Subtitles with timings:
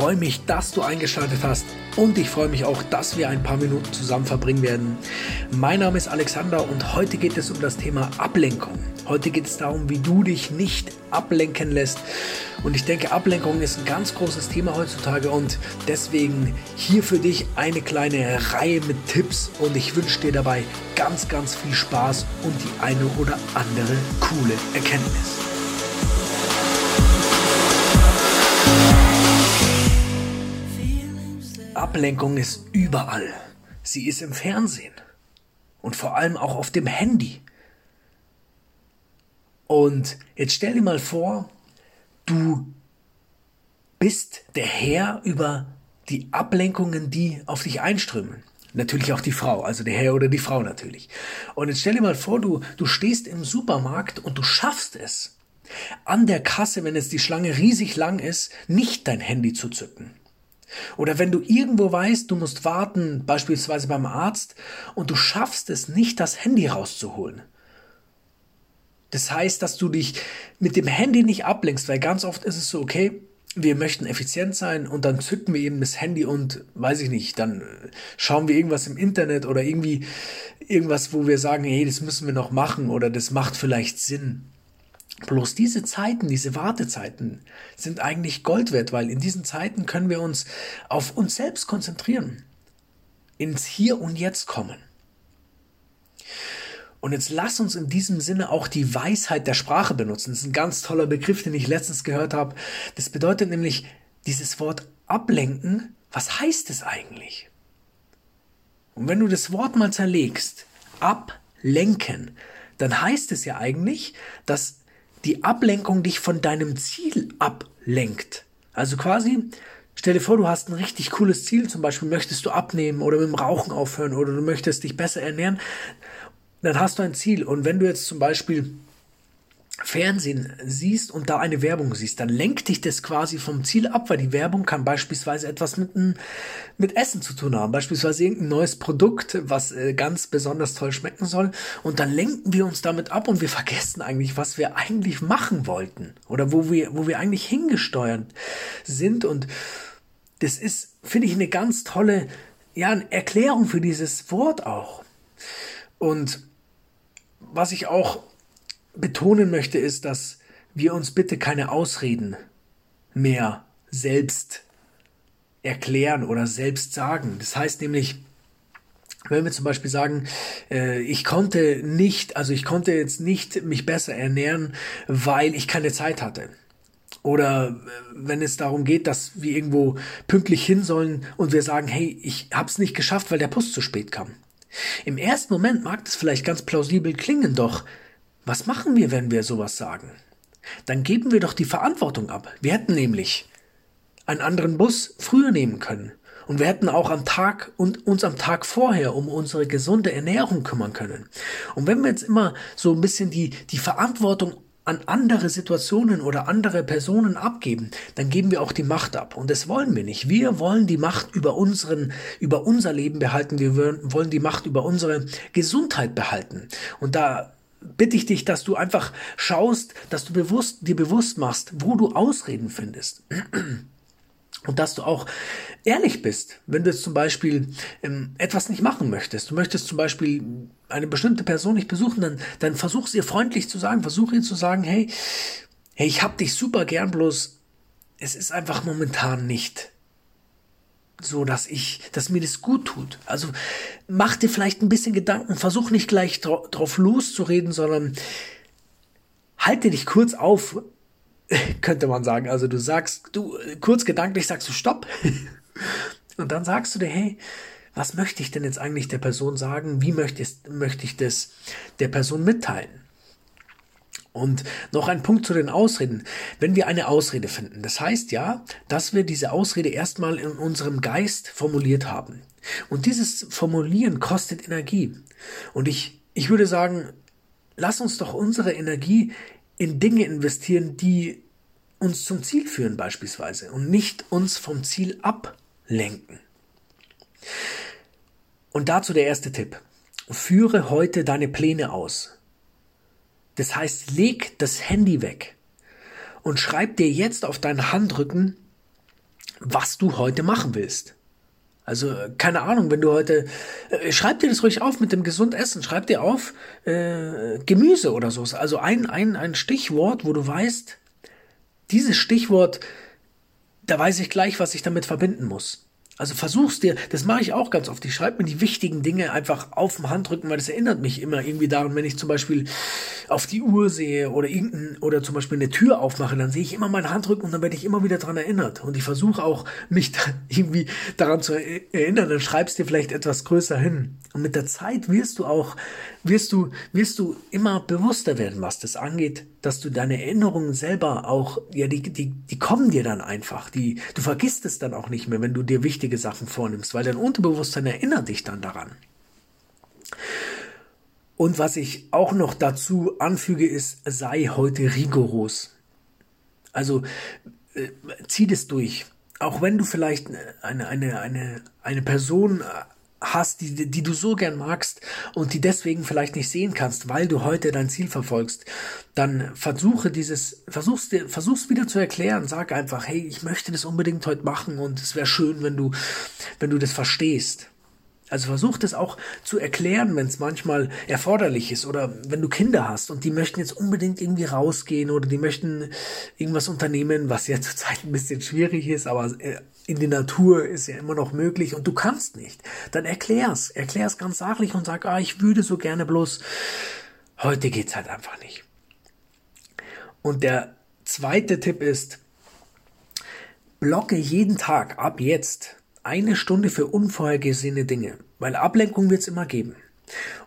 [0.00, 3.58] freue mich, dass du eingeschaltet hast und ich freue mich auch, dass wir ein paar
[3.58, 4.96] Minuten zusammen verbringen werden.
[5.50, 8.78] Mein Name ist Alexander und heute geht es um das Thema Ablenkung.
[9.06, 11.98] Heute geht es darum, wie du dich nicht ablenken lässt.
[12.62, 17.44] Und ich denke, Ablenkung ist ein ganz großes Thema heutzutage und deswegen hier für dich
[17.56, 20.62] eine kleine Reihe mit Tipps und ich wünsche dir dabei
[20.96, 25.49] ganz, ganz viel Spaß und die eine oder andere coole Erkenntnis.
[31.90, 33.34] Ablenkung ist überall.
[33.82, 34.94] Sie ist im Fernsehen
[35.82, 37.40] und vor allem auch auf dem Handy.
[39.66, 41.50] Und jetzt stell dir mal vor,
[42.26, 42.72] du
[43.98, 45.66] bist der Herr über
[46.08, 48.44] die Ablenkungen, die auf dich einströmen.
[48.72, 51.08] Natürlich auch die Frau, also der Herr oder die Frau natürlich.
[51.56, 55.38] Und jetzt stell dir mal vor, du, du stehst im Supermarkt und du schaffst es,
[56.04, 60.12] an der Kasse, wenn jetzt die Schlange riesig lang ist, nicht dein Handy zu zücken.
[60.96, 64.54] Oder wenn du irgendwo weißt, du musst warten, beispielsweise beim Arzt,
[64.94, 67.42] und du schaffst es nicht, das Handy rauszuholen.
[69.10, 70.14] Das heißt, dass du dich
[70.58, 73.20] mit dem Handy nicht ablenkst, weil ganz oft ist es so, okay,
[73.56, 77.38] wir möchten effizient sein und dann zücken wir eben das Handy und weiß ich nicht,
[77.38, 77.62] dann
[78.16, 80.06] schauen wir irgendwas im Internet oder irgendwie
[80.60, 84.44] irgendwas, wo wir sagen, hey, das müssen wir noch machen oder das macht vielleicht Sinn.
[85.26, 87.40] Bloß diese Zeiten, diese Wartezeiten
[87.76, 90.46] sind eigentlich Gold wert, weil in diesen Zeiten können wir uns
[90.88, 92.44] auf uns selbst konzentrieren,
[93.36, 94.78] ins Hier und Jetzt kommen.
[97.00, 100.30] Und jetzt lass uns in diesem Sinne auch die Weisheit der Sprache benutzen.
[100.30, 102.54] Das ist ein ganz toller Begriff, den ich letztens gehört habe.
[102.94, 103.86] Das bedeutet nämlich
[104.26, 105.96] dieses Wort ablenken.
[106.12, 107.48] Was heißt es eigentlich?
[108.94, 110.66] Und wenn du das Wort mal zerlegst,
[111.00, 112.36] ablenken,
[112.76, 114.80] dann heißt es ja eigentlich, dass
[115.24, 118.44] die Ablenkung dich von deinem Ziel ablenkt.
[118.72, 119.44] Also quasi,
[119.94, 123.18] stell dir vor, du hast ein richtig cooles Ziel, zum Beispiel möchtest du abnehmen oder
[123.18, 125.60] mit dem Rauchen aufhören oder du möchtest dich besser ernähren,
[126.62, 127.44] dann hast du ein Ziel.
[127.44, 128.74] Und wenn du jetzt zum Beispiel
[129.82, 134.10] Fernsehen siehst und da eine Werbung siehst, dann lenkt dich das quasi vom Ziel ab,
[134.10, 135.90] weil die Werbung kann beispielsweise etwas mit,
[136.76, 141.24] mit Essen zu tun haben, beispielsweise irgendein neues Produkt, was äh, ganz besonders toll schmecken
[141.24, 141.50] soll.
[141.82, 145.66] Und dann lenken wir uns damit ab und wir vergessen eigentlich, was wir eigentlich machen
[145.66, 148.26] wollten oder wo wir, wo wir eigentlich hingesteuert
[148.84, 149.24] sind.
[149.24, 149.46] Und
[150.40, 152.28] das ist, finde ich, eine ganz tolle,
[152.74, 155.04] ja, eine Erklärung für dieses Wort auch.
[155.98, 156.46] Und
[157.40, 158.22] was ich auch
[158.94, 160.38] betonen möchte, ist, dass
[160.74, 162.36] wir uns bitte keine Ausreden
[163.14, 164.62] mehr selbst
[165.62, 167.36] erklären oder selbst sagen.
[167.38, 168.22] Das heißt nämlich,
[169.28, 170.24] wenn wir zum Beispiel sagen,
[170.70, 174.74] äh, ich konnte nicht, also ich konnte jetzt nicht mich besser ernähren,
[175.06, 176.48] weil ich keine Zeit hatte.
[177.22, 181.88] Oder äh, wenn es darum geht, dass wir irgendwo pünktlich hin sollen und wir sagen,
[181.88, 184.30] hey, ich hab's nicht geschafft, weil der Bus zu spät kam.
[185.04, 187.84] Im ersten Moment mag das vielleicht ganz plausibel klingen, doch
[188.44, 190.10] was machen wir, wenn wir sowas sagen?
[190.86, 192.48] Dann geben wir doch die Verantwortung ab.
[192.60, 193.48] Wir hätten nämlich
[194.26, 196.12] einen anderen Bus früher nehmen können.
[196.46, 200.64] Und wir hätten auch am Tag und uns am Tag vorher um unsere gesunde Ernährung
[200.64, 201.28] kümmern können.
[201.76, 206.48] Und wenn wir jetzt immer so ein bisschen die, die Verantwortung an andere Situationen oder
[206.48, 209.36] andere Personen abgeben, dann geben wir auch die Macht ab.
[209.36, 210.28] Und das wollen wir nicht.
[210.28, 213.60] Wir wollen die Macht über unseren, über unser Leben behalten.
[213.60, 216.66] Wir wollen die Macht über unsere Gesundheit behalten.
[216.98, 221.72] Und da bitte ich dich, dass du einfach schaust, dass du bewusst, dir bewusst machst,
[221.74, 223.22] wo du Ausreden findest.
[224.66, 225.24] Und dass du auch
[225.84, 227.68] ehrlich bist, wenn du jetzt zum Beispiel
[228.02, 229.50] ähm, etwas nicht machen möchtest.
[229.50, 233.70] Du möchtest zum Beispiel eine bestimmte Person nicht besuchen, dann, dann versuch es ihr freundlich
[233.70, 235.08] zu sagen, versuch ihr zu sagen, hey,
[235.94, 237.58] hey, ich hab dich super gern, bloß
[238.18, 239.92] es ist einfach momentan nicht
[241.24, 243.18] so dass ich, dass mir das gut tut.
[243.26, 243.48] Also
[244.08, 248.14] mach dir vielleicht ein bisschen Gedanken, versuch nicht gleich dra drauf loszureden, sondern
[249.58, 250.82] halte dich kurz auf,
[251.80, 252.48] könnte man sagen.
[252.48, 255.06] Also du sagst, du kurz gedanklich sagst du Stopp
[256.36, 257.38] und dann sagst du dir, hey,
[257.94, 260.00] was möchte ich denn jetzt eigentlich der Person sagen?
[260.00, 261.50] Wie möchte ich, möchte ich das
[261.98, 262.88] der Person mitteilen?
[264.32, 264.62] Und
[264.92, 266.24] noch ein Punkt zu den Ausreden.
[266.60, 271.00] Wenn wir eine Ausrede finden, das heißt ja, dass wir diese Ausrede erstmal in unserem
[271.00, 272.42] Geist formuliert haben.
[272.90, 275.16] Und dieses Formulieren kostet Energie.
[275.72, 277.08] Und ich, ich würde sagen,
[277.76, 279.32] lass uns doch unsere Energie
[279.78, 281.42] in Dinge investieren, die
[281.98, 286.40] uns zum Ziel führen beispielsweise und nicht uns vom Ziel ablenken.
[288.72, 289.80] Und dazu der erste Tipp.
[290.28, 292.39] Führe heute deine Pläne aus.
[293.60, 295.56] Das heißt, leg das Handy weg
[296.42, 298.56] und schreib dir jetzt auf deinen Handrücken
[299.60, 301.14] was du heute machen willst.
[301.84, 303.46] Also keine Ahnung, wenn du heute,
[303.90, 306.54] äh, schreib dir das ruhig auf mit dem gesund Essen, schreib dir auf
[306.84, 308.44] äh, Gemüse oder so.
[308.56, 310.98] Also ein, ein, ein Stichwort, wo du weißt,
[311.90, 312.80] dieses Stichwort,
[313.82, 315.86] da weiß ich gleich, was ich damit verbinden muss.
[316.18, 318.04] Also versuch's dir, das mache ich auch ganz oft.
[318.04, 321.42] Ich schreibe mir die wichtigen Dinge einfach auf dem Handrücken, weil das erinnert mich immer
[321.42, 322.66] irgendwie daran, wenn ich zum Beispiel
[323.30, 326.74] auf die Uhr sehe oder irgendein, oder zum Beispiel eine Tür aufmache, dann sehe ich
[326.74, 328.84] immer meinen Handrücken und dann werde ich immer wieder daran erinnert.
[328.84, 330.12] Und ich versuche auch, mich
[330.48, 330.86] irgendwie
[331.16, 332.28] daran zu erinnern.
[332.28, 334.18] Dann schreibst dir vielleicht etwas größer hin.
[334.34, 335.76] Und mit der Zeit wirst du auch,
[336.22, 341.28] wirst du, wirst du immer bewusster werden, was das angeht, dass du deine Erinnerungen selber
[341.28, 343.70] auch, ja, die, die, die kommen dir dann einfach.
[343.70, 347.04] Die, du vergisst es dann auch nicht mehr, wenn du dir wichtige Sachen vornimmst, weil
[347.04, 348.92] dein Unterbewusstsein erinnert dich dann daran.
[351.36, 355.74] Und was ich auch noch dazu anfüge, ist, sei heute rigoros.
[356.72, 357.02] Also
[357.74, 357.88] äh,
[358.28, 359.06] zieh das durch.
[359.38, 360.28] Auch wenn du vielleicht
[360.60, 362.62] eine, eine, eine, eine Person
[363.34, 365.00] hast, die, die du so gern magst
[365.34, 368.64] und die deswegen vielleicht nicht sehen kannst, weil du heute dein Ziel verfolgst,
[369.14, 372.46] dann versuche dieses, versuch's dir, versuch's wieder zu erklären.
[372.46, 375.92] Sag einfach, hey, ich möchte das unbedingt heute machen und es wäre schön, wenn du,
[376.58, 377.69] wenn du das verstehst.
[378.30, 382.88] Also versuch das auch zu erklären, wenn es manchmal erforderlich ist oder wenn du Kinder
[382.88, 385.90] hast und die möchten jetzt unbedingt irgendwie rausgehen oder die möchten
[386.38, 390.86] irgendwas unternehmen, was ja zurzeit ein bisschen schwierig ist, aber äh, in die Natur ist
[390.86, 392.62] ja immer noch möglich und du kannst nicht.
[392.92, 396.40] Dann erklär's, erklär's ganz sachlich und sag, ah, ich würde so gerne bloß,
[397.42, 398.64] heute geht's halt einfach nicht.
[400.22, 402.20] Und der zweite Tipp ist,
[403.80, 409.46] blocke jeden Tag ab jetzt eine Stunde für unvorhergesehene Dinge, weil Ablenkung wird es immer
[409.46, 409.76] geben.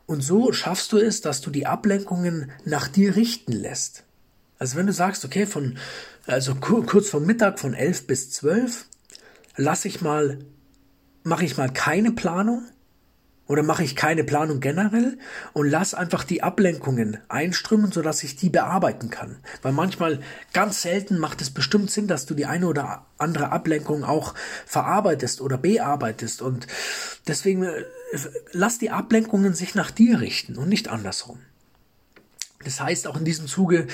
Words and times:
Und 0.06 0.22
so 0.22 0.52
schaffst 0.52 0.92
du 0.92 0.98
es, 0.98 1.22
dass 1.22 1.42
du 1.42 1.50
die 1.50 1.66
Ablenkungen 1.66 2.52
nach 2.66 2.88
dir 2.88 3.16
richten 3.16 3.54
lässt. 3.54 4.04
Also 4.60 4.78
wenn 4.78 4.88
du 4.88 4.94
sagst, 4.94 5.26
okay, 5.26 5.46
von, 5.46 5.78
also 6.26 6.56
kurz 6.56 7.10
vom 7.10 7.26
Mittag 7.26 7.60
von 7.60 7.74
11 7.74 8.08
bis 8.08 8.32
12, 8.32 8.86
lass 9.56 9.86
ich 9.86 10.02
mal, 10.02 10.40
mache 11.24 11.46
ich 11.46 11.58
mal 11.58 11.72
keine 11.72 12.12
Planung 12.12 12.64
oder 13.48 13.64
mache 13.64 13.84
ich 13.84 13.96
keine 13.96 14.24
Planung 14.24 14.60
generell 14.60 15.18
und 15.54 15.70
lass 15.70 15.94
einfach 15.94 16.24
die 16.24 16.44
Ablenkungen 16.44 17.18
einströmen, 17.28 17.92
sodass 17.92 18.24
ich 18.24 18.36
die 18.36 18.50
bearbeiten 18.50 19.10
kann. 19.10 19.38
Weil 19.62 19.74
manchmal, 19.74 20.20
ganz 20.54 20.82
selten 20.82 21.20
macht 21.20 21.42
es 21.42 21.50
bestimmt 21.50 21.92
Sinn, 21.92 22.08
dass 22.08 22.26
du 22.26 22.36
die 22.36 22.46
eine 22.46 22.68
oder 22.68 23.06
andere 23.18 23.52
Ablenkung 23.52 24.04
auch 24.04 24.34
verarbeitest 24.66 25.42
oder 25.42 25.58
bearbeitest. 25.58 26.42
Und 26.42 26.68
deswegen 27.28 27.64
äh, 27.64 27.84
lass 28.52 28.80
die 28.80 28.92
Ablenkungen 28.92 29.54
sich 29.54 29.76
nach 29.76 29.92
dir 29.92 30.22
richten 30.22 30.58
und 30.58 30.70
nicht 30.70 30.88
andersrum. 30.88 31.40
Das 32.64 32.80
heißt, 32.80 33.08
auch 33.08 33.18
in 33.18 33.26
diesem 33.26 33.48
Zuge 33.48 33.88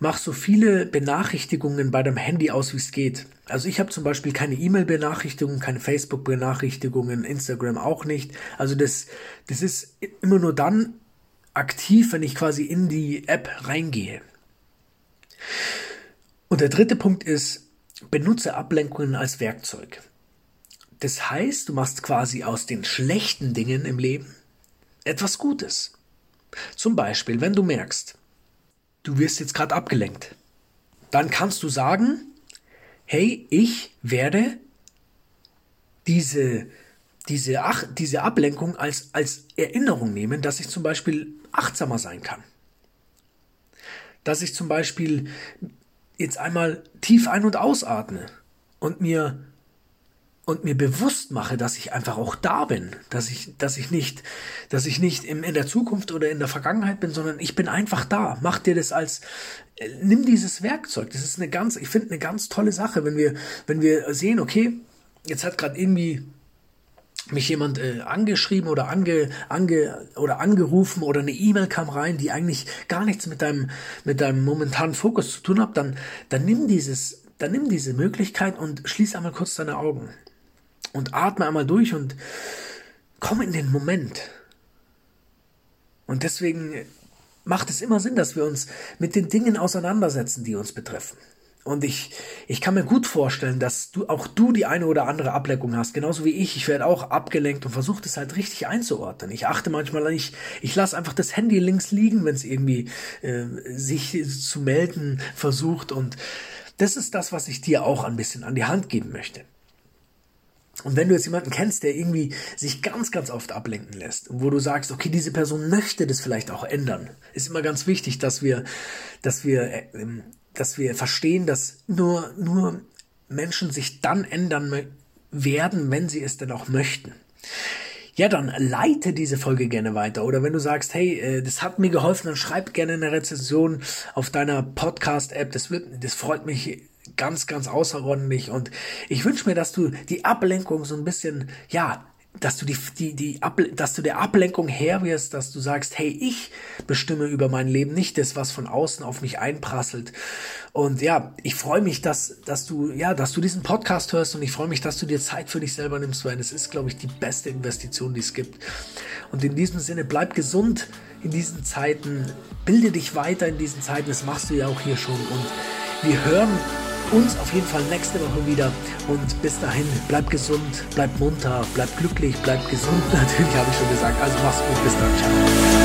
mach 0.00 0.18
so 0.18 0.32
viele 0.32 0.86
Benachrichtigungen 0.86 1.90
bei 1.90 2.02
deinem 2.02 2.16
Handy 2.16 2.50
aus, 2.50 2.72
wie 2.72 2.78
es 2.78 2.90
geht. 2.90 3.26
Also 3.46 3.68
ich 3.68 3.80
habe 3.80 3.90
zum 3.90 4.04
Beispiel 4.04 4.32
keine 4.32 4.54
E-Mail-Benachrichtigungen, 4.54 5.60
keine 5.60 5.80
Facebook-Benachrichtigungen, 5.80 7.24
Instagram 7.24 7.78
auch 7.78 8.04
nicht. 8.04 8.32
Also 8.58 8.74
das, 8.74 9.06
das 9.48 9.62
ist 9.62 9.96
immer 10.20 10.38
nur 10.38 10.54
dann 10.54 10.94
aktiv, 11.54 12.12
wenn 12.12 12.22
ich 12.22 12.34
quasi 12.34 12.64
in 12.64 12.88
die 12.88 13.28
App 13.28 13.50
reingehe. 13.62 14.22
Und 16.48 16.60
der 16.60 16.68
dritte 16.68 16.96
Punkt 16.96 17.24
ist, 17.24 17.68
benutze 18.10 18.54
Ablenkungen 18.54 19.14
als 19.14 19.40
Werkzeug. 19.40 20.02
Das 21.00 21.30
heißt, 21.30 21.68
du 21.68 21.72
machst 21.72 22.02
quasi 22.02 22.44
aus 22.44 22.66
den 22.66 22.84
schlechten 22.84 23.54
Dingen 23.54 23.84
im 23.84 23.98
Leben 23.98 24.34
etwas 25.04 25.38
Gutes. 25.38 25.92
Zum 26.76 26.96
Beispiel, 26.96 27.40
wenn 27.40 27.54
du 27.54 27.62
merkst, 27.62 28.16
du 29.02 29.18
wirst 29.18 29.40
jetzt 29.40 29.54
gerade 29.54 29.74
abgelenkt, 29.74 30.34
dann 31.10 31.30
kannst 31.30 31.62
du 31.62 31.68
sagen, 31.68 32.20
hey, 33.04 33.46
ich 33.50 33.94
werde 34.02 34.58
diese, 36.06 36.66
diese, 37.28 37.62
Ach, 37.62 37.84
diese 37.96 38.22
Ablenkung 38.22 38.76
als, 38.76 39.10
als 39.12 39.44
Erinnerung 39.56 40.12
nehmen, 40.12 40.42
dass 40.42 40.60
ich 40.60 40.68
zum 40.68 40.82
Beispiel 40.82 41.32
achtsamer 41.52 41.98
sein 41.98 42.22
kann. 42.22 42.42
Dass 44.24 44.42
ich 44.42 44.54
zum 44.54 44.68
Beispiel 44.68 45.30
jetzt 46.16 46.38
einmal 46.38 46.82
tief 47.00 47.28
ein- 47.28 47.44
und 47.44 47.56
ausatme 47.56 48.26
und 48.78 49.00
mir 49.00 49.44
und 50.52 50.64
mir 50.64 50.76
bewusst 50.76 51.30
mache, 51.30 51.56
dass 51.56 51.78
ich 51.78 51.94
einfach 51.94 52.18
auch 52.18 52.34
da 52.34 52.66
bin, 52.66 52.90
dass 53.08 53.30
ich, 53.30 53.56
dass 53.56 53.78
ich 53.78 53.90
nicht, 53.90 54.22
dass 54.68 54.84
ich 54.84 55.00
nicht 55.00 55.24
im, 55.24 55.42
in 55.42 55.54
der 55.54 55.66
Zukunft 55.66 56.12
oder 56.12 56.30
in 56.30 56.38
der 56.38 56.48
Vergangenheit 56.48 57.00
bin, 57.00 57.10
sondern 57.10 57.40
ich 57.40 57.54
bin 57.54 57.68
einfach 57.68 58.04
da. 58.04 58.36
Mach 58.42 58.58
dir 58.58 58.74
das 58.74 58.92
als, 58.92 59.22
äh, 59.76 59.88
nimm 60.02 60.26
dieses 60.26 60.62
Werkzeug. 60.62 61.10
Das 61.10 61.24
ist 61.24 61.38
eine 61.38 61.48
ganz, 61.48 61.76
ich 61.76 61.88
finde 61.88 62.10
eine 62.10 62.18
ganz 62.18 62.50
tolle 62.50 62.70
Sache, 62.70 63.04
wenn 63.04 63.16
wir, 63.16 63.34
wenn 63.66 63.80
wir 63.80 64.12
sehen, 64.12 64.40
okay, 64.40 64.74
jetzt 65.26 65.42
hat 65.42 65.56
gerade 65.56 65.78
irgendwie 65.78 66.22
mich 67.30 67.48
jemand 67.48 67.78
äh, 67.78 68.00
angeschrieben 68.04 68.68
oder 68.68 68.88
ange, 68.88 69.30
ange 69.48 70.06
oder 70.16 70.38
angerufen 70.38 71.02
oder 71.02 71.20
eine 71.20 71.32
E-Mail 71.32 71.66
kam 71.66 71.88
rein, 71.88 72.18
die 72.18 72.30
eigentlich 72.30 72.66
gar 72.88 73.06
nichts 73.06 73.26
mit 73.26 73.40
deinem 73.40 73.70
mit 74.04 74.20
deinem 74.20 74.44
momentanen 74.44 74.94
Fokus 74.94 75.32
zu 75.32 75.40
tun 75.40 75.60
hat, 75.60 75.78
dann 75.78 75.96
dann 76.28 76.44
nimm 76.44 76.68
dieses 76.68 77.22
dann 77.38 77.52
nimm 77.52 77.70
diese 77.70 77.94
Möglichkeit 77.94 78.58
und 78.58 78.82
schließ 78.84 79.14
einmal 79.14 79.32
kurz 79.32 79.54
deine 79.54 79.78
Augen 79.78 80.10
und 80.92 81.14
atme 81.14 81.46
einmal 81.46 81.66
durch 81.66 81.94
und 81.94 82.16
komm 83.20 83.40
in 83.40 83.52
den 83.52 83.70
Moment. 83.70 84.30
Und 86.06 86.22
deswegen 86.22 86.84
macht 87.44 87.70
es 87.70 87.80
immer 87.80 88.00
Sinn, 88.00 88.16
dass 88.16 88.36
wir 88.36 88.44
uns 88.44 88.66
mit 88.98 89.14
den 89.14 89.28
Dingen 89.28 89.56
auseinandersetzen, 89.56 90.44
die 90.44 90.54
uns 90.54 90.72
betreffen. 90.72 91.16
Und 91.64 91.84
ich, 91.84 92.10
ich 92.48 92.60
kann 92.60 92.74
mir 92.74 92.82
gut 92.82 93.06
vorstellen, 93.06 93.60
dass 93.60 93.92
du 93.92 94.08
auch 94.08 94.26
du 94.26 94.50
die 94.50 94.66
eine 94.66 94.86
oder 94.86 95.06
andere 95.06 95.32
Ablenkung 95.32 95.76
hast, 95.76 95.94
genauso 95.94 96.24
wie 96.24 96.32
ich. 96.32 96.56
Ich 96.56 96.66
werde 96.66 96.86
auch 96.86 97.10
abgelenkt 97.10 97.64
und 97.64 97.70
versuche 97.70 98.02
das 98.02 98.16
halt 98.16 98.34
richtig 98.34 98.66
einzuordnen. 98.66 99.30
Ich 99.30 99.46
achte 99.46 99.70
manchmal 99.70 100.12
nicht, 100.12 100.34
ich 100.60 100.74
lasse 100.74 100.96
einfach 100.96 101.12
das 101.12 101.36
Handy 101.36 101.60
links 101.60 101.92
liegen, 101.92 102.24
wenn 102.24 102.34
es 102.34 102.42
irgendwie 102.42 102.90
äh, 103.22 103.44
sich 103.76 104.24
zu 104.40 104.60
melden 104.60 105.20
versucht. 105.36 105.92
Und 105.92 106.16
das 106.78 106.96
ist 106.96 107.14
das, 107.14 107.30
was 107.30 107.46
ich 107.46 107.60
dir 107.60 107.84
auch 107.84 108.02
ein 108.02 108.16
bisschen 108.16 108.42
an 108.42 108.56
die 108.56 108.64
Hand 108.64 108.88
geben 108.88 109.12
möchte. 109.12 109.42
Und 110.84 110.96
wenn 110.96 111.08
du 111.08 111.14
jetzt 111.14 111.26
jemanden 111.26 111.50
kennst, 111.50 111.82
der 111.82 111.94
irgendwie 111.94 112.34
sich 112.56 112.82
ganz, 112.82 113.10
ganz 113.10 113.30
oft 113.30 113.52
ablenken 113.52 113.98
lässt, 113.98 114.28
wo 114.30 114.50
du 114.50 114.58
sagst, 114.58 114.90
okay, 114.90 115.10
diese 115.10 115.30
Person 115.30 115.68
möchte 115.68 116.06
das 116.06 116.20
vielleicht 116.20 116.50
auch 116.50 116.64
ändern, 116.64 117.10
ist 117.34 117.48
immer 117.48 117.62
ganz 117.62 117.86
wichtig, 117.86 118.18
dass 118.18 118.42
wir, 118.42 118.64
dass 119.20 119.44
wir, 119.44 119.94
ähm, 119.94 120.22
dass 120.54 120.78
wir 120.78 120.94
verstehen, 120.94 121.46
dass 121.46 121.84
nur, 121.86 122.32
nur 122.38 122.80
Menschen 123.28 123.70
sich 123.70 124.00
dann 124.00 124.24
ändern 124.24 124.86
werden, 125.30 125.90
wenn 125.90 126.08
sie 126.08 126.22
es 126.22 126.36
denn 126.36 126.50
auch 126.50 126.68
möchten. 126.68 127.12
Ja, 128.14 128.28
dann 128.28 128.52
leite 128.58 129.14
diese 129.14 129.38
Folge 129.38 129.68
gerne 129.68 129.94
weiter. 129.94 130.24
Oder 130.24 130.42
wenn 130.42 130.52
du 130.52 130.58
sagst, 130.58 130.92
hey, 130.92 131.18
äh, 131.18 131.42
das 131.42 131.62
hat 131.62 131.78
mir 131.78 131.88
geholfen, 131.88 132.26
dann 132.26 132.36
schreib 132.36 132.74
gerne 132.74 132.92
eine 132.92 133.10
Rezension 133.10 133.80
auf 134.14 134.28
deiner 134.28 134.62
Podcast-App. 134.62 135.50
Das 135.52 135.70
wird, 135.70 136.04
das 136.04 136.12
freut 136.12 136.44
mich 136.44 136.82
ganz, 137.16 137.46
ganz 137.46 137.68
außerordentlich. 137.68 138.50
Und 138.50 138.70
ich 139.08 139.24
wünsche 139.24 139.48
mir, 139.48 139.54
dass 139.54 139.72
du 139.72 139.90
die 140.08 140.24
Ablenkung 140.24 140.84
so 140.84 140.94
ein 140.94 141.04
bisschen, 141.04 141.48
ja, 141.68 142.04
dass 142.40 142.56
du 142.56 142.64
die, 142.64 142.76
die, 142.98 143.14
die 143.14 143.40
dass 143.74 143.94
du 143.94 144.02
der 144.02 144.18
Ablenkung 144.18 144.66
her 144.66 145.02
wirst, 145.02 145.34
dass 145.34 145.52
du 145.52 145.60
sagst, 145.60 145.98
hey, 145.98 146.08
ich 146.08 146.50
bestimme 146.86 147.26
über 147.26 147.48
mein 147.48 147.68
Leben, 147.68 147.92
nicht 147.92 148.16
das, 148.16 148.36
was 148.36 148.50
von 148.50 148.66
außen 148.66 149.04
auf 149.04 149.20
mich 149.20 149.38
einprasselt. 149.38 150.12
Und 150.72 151.02
ja, 151.02 151.34
ich 151.42 151.54
freue 151.54 151.82
mich, 151.82 152.00
dass, 152.00 152.40
dass 152.44 152.64
du, 152.64 152.90
ja, 152.90 153.12
dass 153.12 153.32
du 153.32 153.42
diesen 153.42 153.62
Podcast 153.62 154.12
hörst 154.14 154.34
und 154.34 154.42
ich 154.42 154.50
freue 154.50 154.68
mich, 154.68 154.80
dass 154.80 154.98
du 154.98 155.04
dir 155.04 155.20
Zeit 155.20 155.50
für 155.50 155.60
dich 155.60 155.74
selber 155.74 155.98
nimmst, 155.98 156.24
weil 156.24 156.40
es 156.40 156.52
ist, 156.52 156.70
glaube 156.70 156.88
ich, 156.88 156.96
die 156.96 157.06
beste 157.06 157.50
Investition, 157.50 158.14
die 158.14 158.20
es 158.20 158.32
gibt. 158.32 158.64
Und 159.30 159.44
in 159.44 159.54
diesem 159.54 159.78
Sinne, 159.78 160.04
bleib 160.04 160.34
gesund 160.34 160.88
in 161.22 161.30
diesen 161.30 161.64
Zeiten, 161.64 162.24
bilde 162.64 162.90
dich 162.90 163.14
weiter 163.14 163.46
in 163.46 163.58
diesen 163.58 163.82
Zeiten, 163.82 164.08
das 164.08 164.24
machst 164.24 164.50
du 164.50 164.54
ja 164.54 164.66
auch 164.68 164.80
hier 164.80 164.96
schon 164.96 165.14
und 165.14 165.46
wir 166.02 166.24
hören 166.24 166.50
uns 167.12 167.38
auf 167.38 167.52
jeden 167.52 167.66
Fall 167.66 167.82
nächste 167.90 168.20
Woche 168.20 168.46
wieder. 168.46 168.72
Und 169.08 169.42
bis 169.42 169.60
dahin, 169.60 169.86
bleib 170.08 170.28
gesund, 170.30 170.84
bleib 170.94 171.18
munter, 171.18 171.64
bleib 171.74 171.96
glücklich, 171.98 172.34
bleib 172.42 172.68
gesund. 172.68 173.02
Natürlich 173.12 173.54
habe 173.54 173.68
ich 173.70 173.78
schon 173.78 173.88
gesagt. 173.90 174.20
Also 174.22 174.36
mach's 174.42 174.58
gut, 174.58 174.84
bis 174.84 174.94
dann. 174.94 175.16
Ciao. 175.18 175.81